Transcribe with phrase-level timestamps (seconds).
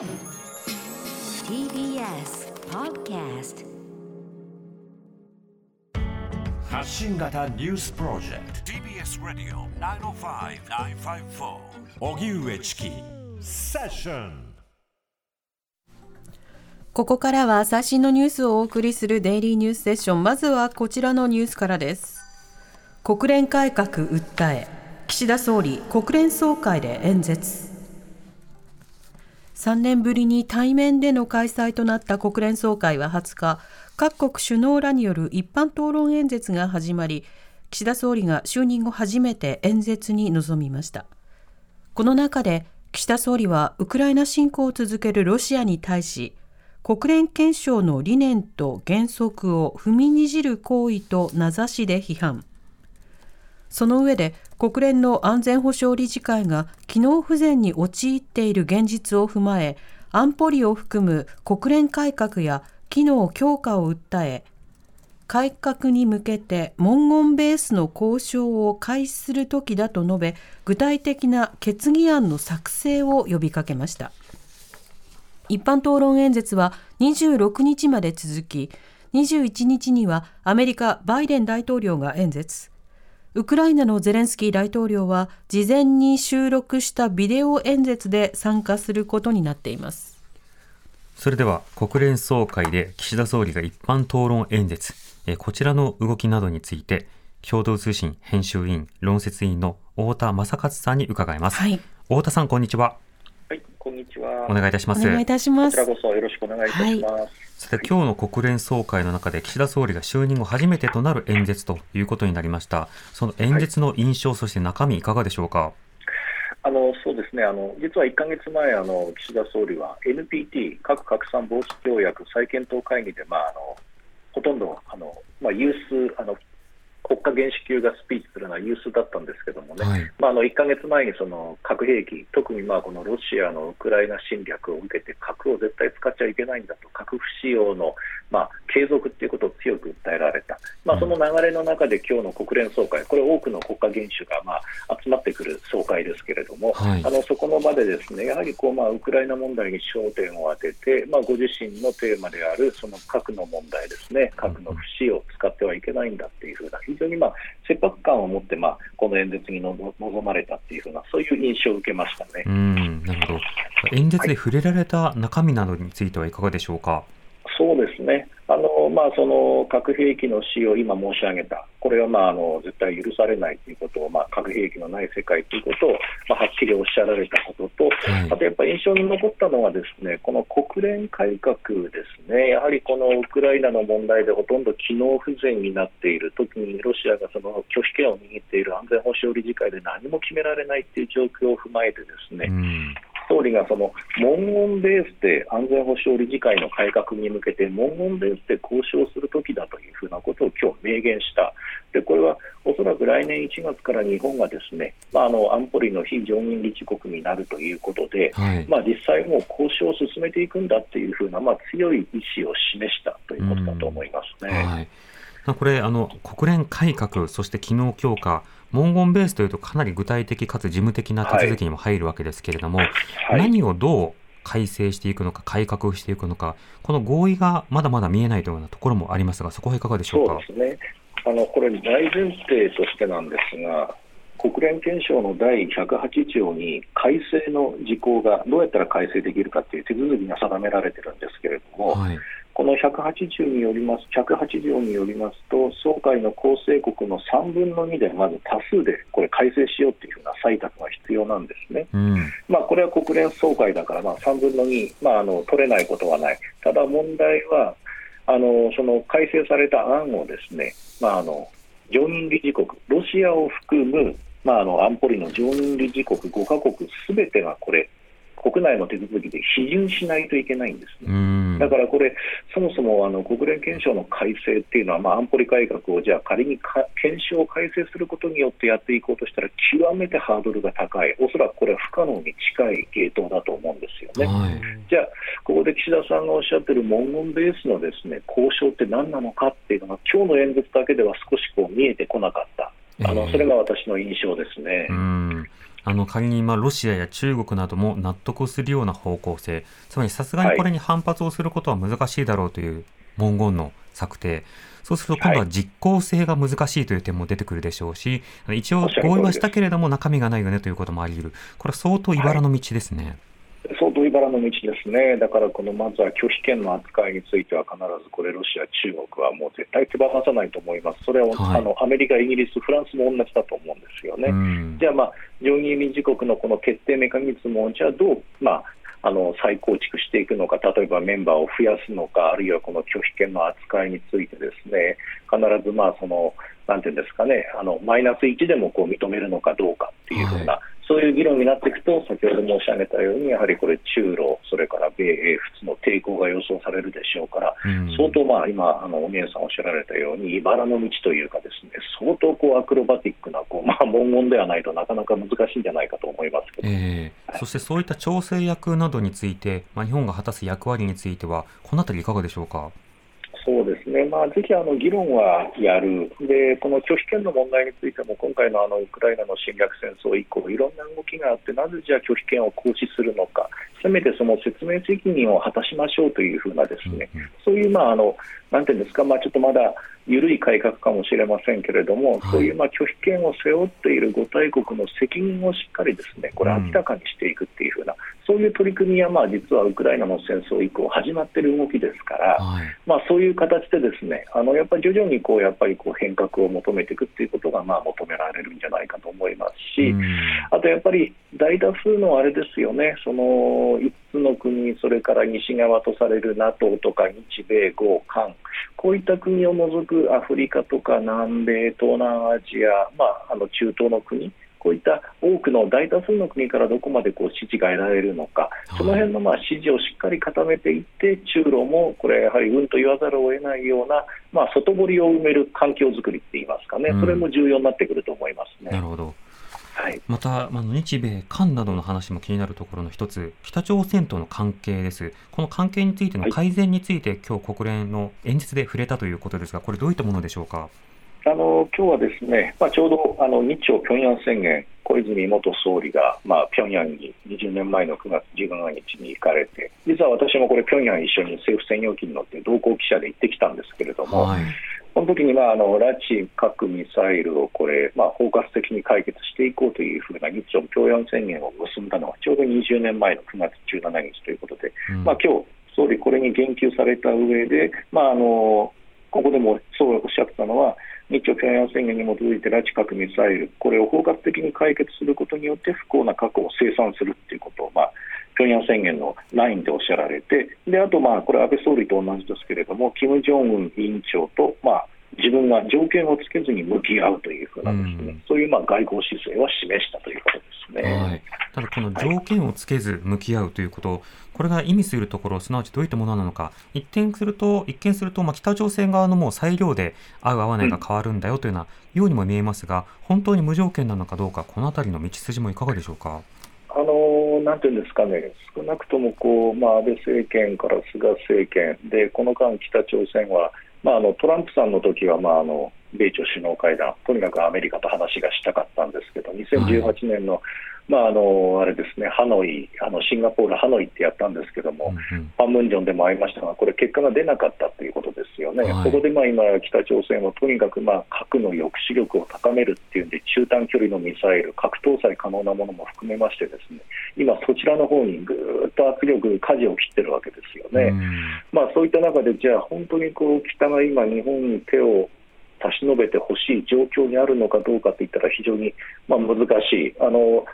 [0.00, 0.08] TBS
[2.70, 3.66] Podcast
[6.70, 8.72] 発信型ニュースプロジェクト。
[8.72, 11.58] TBS ラディオ905-954
[12.00, 12.90] おぎゅうえちき
[13.42, 14.54] セッション
[16.94, 22.22] ここからは最新のニュースをお送りするデイリーニュースセッションまずはこちらのニュースからです。
[23.04, 24.66] 国連改革訴え。
[25.08, 27.69] 岸田総理国連総会で演説
[29.60, 33.58] 3年ぶりに対面での開催となった国連総会は20日
[33.94, 37.24] 各国首脳らによる一般討論演説が始まり
[37.68, 41.04] 岸田総理が就任後初めて演説に臨みました。
[41.92, 46.32] この中で岸田総理はウクライナ侵攻を続けるロシアに対し
[46.82, 52.46] 国連憲章の理念と原則を踏みにじる行為と名指しで批判。
[53.68, 59.78] その上で国連の安全保障理事会が機能不全に陥っている現実を踏まえ
[60.10, 64.44] 安保理を含む国連改革や機能強化を訴え
[65.26, 70.36] 改革に向けて文言ベースの交渉を開始する時だと述べ
[70.66, 74.12] 具体的な決議案の作成を呼びかけました。
[75.48, 78.70] 一般討論演説は26日まで続き
[79.14, 82.69] 21日にはアメリカバイデン大統領が演説。
[83.32, 90.20] ウクライナのゼレンスキー大統領は事前に収録したビデオ演説で参加することになっています。
[91.14, 94.94] それでは国連総会で岸田総理が一般討論演説。
[95.38, 97.06] こちらの動きなどについて
[97.48, 102.84] 共同通信編集委員論説委員の太田正勝さんに伺います、はい、太田さんこんにちは。
[102.84, 103.09] はい
[103.82, 104.46] こんにちは。
[104.50, 105.06] お願いいたします。
[105.06, 105.76] お願いいたします。
[105.78, 107.28] こちらこそよろしくお願いいたします、はい。
[107.56, 112.88] さて今日の国連総会の中で岸田総理が就任後初めてとなる演説ということになりました。
[113.14, 115.72] その演説の印象、はい、そして中身いかがでしょうか？
[116.62, 117.42] あのそうですね。
[117.42, 123.76] あの実は1か月前あの、岸田総理は NPT・ 核拡散防止条約再検討会議で、まあ、あの
[124.32, 126.36] ほとんどあの、まあ、有数あの
[127.10, 137.96] 国家元首級がスピーチするのは有数だったんですけどもね、はい、まあ、あの1か月前にその核兵器、特にまあこのロシアのウクライナ侵略を受けて、核を絶対使っちゃいけないんだと、核不使用の
[138.30, 144.62] まあ継続ということを強く訴えられた、まあ、その流れの中で今日の国連総会、これ、多くの国家元首がまあ
[145.02, 157.34] 集まってくる総会ですけれども、はい、あのそこの場でですねやはりこうまあウクライナ問題に焦点を当てて、まあ、ご自身のテーマであるその核の問題ですね、核の不使用を使ってはいけないんだっていうふうな、非常にまあ
[157.66, 162.44] 切迫感を持って、まあ、この演説に臨まれたっていうふうな、そういう印象を受けましたね。
[162.46, 163.40] うんなるほど。
[163.92, 166.90] 演説で触れられた中身などについてはいかがでしょうか？
[166.92, 167.02] はい、
[167.60, 168.26] そうですね。
[168.48, 175.92] あのまあ、その核兵器の使用を今申し上げた、これは、まあ、あの絶対許されないということを、まあ、核兵器のない世界ということを、
[176.26, 181.54] まあ、はっきりおっしゃられたことと、はい、あとやっぱり印象に残ったのは、ですねこの国連改革
[181.94, 192.94] ですね、やはりこのウクライナの問題でほとんど機能不全になっている、特にロシアがその拒否権を握っている安全保障理事会で何も決められないという状況を踏まえて、ですね、うん
[193.30, 201.54] 総理がその文言ベースで安全保障理事会の改革に向けて文言ベースで交渉するときだというふうなことを今日明言した、
[201.92, 214.50] でこれはおそらく来年1月から日本がですね、まあ、あの安保理の非常任理事国になるということで、はい、まあ、実際もう交渉を進めていくんだというふうな、まあ、強い意思を示したということだと思いますね。
[214.50, 214.88] はい
[215.54, 222.88] これあの国連改革、そして機能強化、文言ベースというとかなり具体的かつ事務的な手続きにも入るわけですけれども、はい。
[223.30, 224.12] はい、何をどう
[224.42, 230.38] 改正していくのか、改革していくのか、この合意がまだまだ見えないというようなところもありますが、そこはいかがでしょうか？
[230.46, 230.78] そうですね。
[231.26, 233.94] あのこれ、大前提としてなんですが、
[234.38, 242.18] 国連憲章の第108条に改正の事項がどうやったら改正できるかという手続きが定められているんですけれども、はい、
[242.82, 251.86] 180によります108条によりますと、総会の構成国の3分の2でまず多数でこれ改正しようというふうな採択が必要なんですね。
[251.92, 252.14] うん、
[252.48, 257.74] まあ、これは国連総会だから、まあ、3分の2、まあ、あの取れないことはない、ただ問題は、
[258.26, 261.48] あのその改正された案をですね、まあ、あの
[261.92, 267.88] 常任理事国、ロシアを含む、まあ、あの安保理の常任理事国5カ国すべてがこれ、
[268.40, 271.58] 国内の手続きで批准しないといけないんですね。
[271.58, 272.14] だからこれ、
[272.54, 284.32] そもそもあの国連憲章の改正っていうのは、まあ、安保理改革をじゃあ仮にか憲章を改正することによってやっていこうとしたら、極めてハードルが高い、おそらくこれは不可能に近い系統だと思うんですよね。
[284.32, 285.08] はい、じゃあ、
[285.44, 292.72] ここで岸田さんがおっしゃってる文言ベースのですね交渉って何なのかっていうのが、今日の演説だけでは少しこう見えてこなかった。
[293.02, 294.88] あのそれが私の印象ですね。
[295.84, 302.84] あの仮に今ロシアや中国なども納得するような方向性、つまりさすがにこれに反発をすることは難しいだろうという
[303.16, 304.44] 文言の策定、
[304.82, 313.04] そうすると今度は実効性が難しいという点も出てくるでしょうし、一応合意はしたけれども中身がないよねということもあり得る、これは相当茨の道ですね。
[313.04, 313.18] はい
[314.10, 324.28] 相当茨の道ですね、だからこのまずは拒否権の扱いについては、必ずこれ、ロシア、中国はもう絶対手放さないと思います、それは、はい、あのアメリカ、イギリス、フランスも同じだと思うんですよね。
[324.78, 328.64] じゃあ、まあ、常任理事国のこの決定メカニズムを、じゃあどう、まあ、
[329.02, 334.96] あの再構築していくのか、例えばメンバーを増やすのか、あるいはこの拒否権の扱いについて、ですね
[335.30, 336.34] 必ずまあその、
[336.66, 348.98] なんていうんですかね、あのマイナス1でもこう認めるのかどうかっていうふうな、はいそういう議論になっていくと、先ほど申し上げたように、やはりこれ、中ロ、それから米英仏の抵抗が予想されるでしょうから、うん、相当、まあ、今、あの
[349.32, 351.70] さんおっしゃられたように、茨の道というか、ですね
[352.00, 362.72] 相当こうアクロバティックなこう、 まあ、文言ではないとなかなか難しいんじゃないかと思いますけど、えーはい、そしてそういった調整役などについて、まあ、日本が果たす役割については、このあたり、いかがでしょうか？
[363.80, 366.12] ですね、まあ、ぜひあの議論はやる。
[366.20, 373.48] で、この拒否権の問題についても、今回のあのウクライナの侵略戦争以降、いろんな動きがあって、なぜじゃあ拒否権を行使するのか、
[373.82, 377.08] せめてその説明責任を果たしましょうというふうな、ですね、
[377.44, 378.16] そういう、まあ、あの
[378.50, 379.74] なんていうんですか、まあ、ちょっとまだ
[380.10, 387.94] 緩い改革かもしれませんけれども、そういうまあ拒否権を背負っている5大国の責任をしっかりですねこれ、明らかにしていくっていうふうな、
[388.26, 399.94] そういう取り組みはまあ実はウクライナの戦争以降、始まっている動きですから、はい、まあ、そういう形でですねあのやっぱり徐々にこうやっぱりこう変革を求めていくっていうことがまあ求められるんじゃないかと思いますし、
[400.50, 408.34] あとやっぱり大多数のあれですよね、その5つの国、それから西側とされる NATO とか日米豪韓、
[408.80, 418.48] こういった国を除くアフリカとか南米、東南アジア、まあ、あの中東の国、こういった多くの大多数の国からどこまでこう支持が得られるのか、
[418.78, 428.70] その辺のまあ支持をしっかり固めていって、中ロもこれ、やはりうんと言わざるを得ないような、まあ、外堀を埋める環境づくりって言いますかね、それも重要になってくると思いますね。
[428.70, 429.04] なるほど。
[429.04, 429.14] はい、
[430.10, 435.14] また、あの日米韓などの話も気になるところの一つ、北朝鮮との関係です。
[435.30, 440.68] この関係についての改善について、はい、今日国連の演説で触れたということですが、これ、どういったものでしょうか？
[441.26, 454.42] あの今日はですね、まあ、ちょうどあの日朝平壌宣言、小泉元総理が、まあ、平壌に20年前の9月17日に行かれて、実は私もこれ、平壌一緒に政府専用機に乗って同行記者で行ってきたんですけれども、はい、
[454.94, 465.46] この時にまああの拉致、核、ミサイルをこれ、まあ、包括的に解決していこうというふうな日朝平壌宣言を結んだのはちょうど20年前の9月17日ということで、うん、まあ今日
[465.76, 468.72] 総理、これに言及された上で、まああの
[469.10, 470.76] ここでもそうおっしゃったのは、
[471.10, 477.92] 日朝平壌宣言に基づいて拉致核ミサイル、これを包括的に解決することによって不幸な過去を清算するということを、まあ、
[478.40, 484.86] 平壌宣言のラインでおっしゃられて、であと、まあ、これ、安倍総理と同じですけれども、金正恩委員長と、まあ、
[485.18, 491.02] 自分が条件をつけずに向き合うというふうなですね、うん、そういうまあ外交姿勢は示したということですね。
[491.02, 491.22] はい、
[491.52, 494.00] ただ、この条件をつけず向き合うということ、はい、
[494.34, 506.20] これが意味するところ、すなわちどういったものなのか、一見すると、一見すると、まあ、北朝鮮側のもう裁量で合う合わないが変わるんだよというような、ようにも見えますが、本当に無条件なのかどうか、このあたりの道筋もいかがでしょうか？
[507.44, 520.42] なんていうんですかね、少なくともこう、まあ、安倍政権から菅政権で、この間、北朝鮮は、まあ、あのトランプさんの時はまああの米朝首脳会談、とにかくアメリカと話がしたかったんですけど、2018年の、はい、
[520.88, 536.80] まあ、あのあれですね、ハノイ、あのシンガポール、ハノイってやったんですけども、うんうん、パンムンジョンでも会いましたが、これ、結果が出なかったということですよね、はい、そこでまあ今、北朝鮮はとにかくまあ核の抑止力を高めるっていうんで、中短距離のミサイル、核搭載可能なものも含めまして、ですね
[537.16, 540.92] 今、そちらの方にぐーっと圧力、舵を切ってるわけですよね。
[541.52, 545.10] まあ、そういった中で、じゃあ、本当にこう北が今、日本に手を
[545.62, 548.72] 差し伸べてほしい状況にあるのかどうかといったら非常に
[549.08, 549.36] まあ難
[549.68, 549.94] しい。
[550.00, 550.44] あの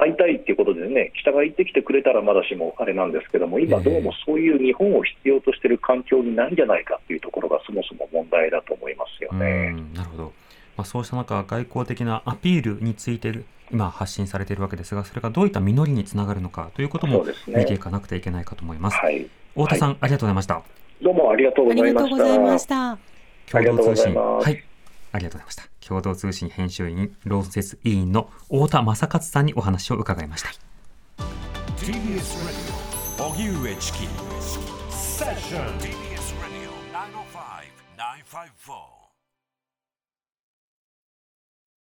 [0.00, 9.76] 会いたいっていうことでね、北が行ってきてくれたらまだしもあれなんですけども、今、どうもそういう日本を必要としている環境にないんじゃないかっていうところが、そもそも問題だと思いますよね。
[9.94, 10.32] なるほど、
[10.76, 13.30] まあ、そうした中、外交的なアピールについて、
[13.70, 18.96] 今、発信されているわけですが、それがどういった実りにつながるのかということも見ていかなくてはいけないかと思います。
[18.96, 20.62] すねはい、太田さん、はい、ありがとうございました。
[21.02, 21.74] どうもありがとうご
[22.16, 22.98] ざいました。
[23.50, 24.14] 共同通信。
[24.14, 24.64] はい。
[25.12, 25.69] ありがとうございました。
[25.90, 30.50] 共同通信編集員、論説委員の太田正勝さんにお話を伺いました。
[31.78, 32.20] TBS
[33.18, 33.98] Radio 荻上チキ
[34.90, 36.70] セッション TBS Radio
[38.62, 38.99] 905-954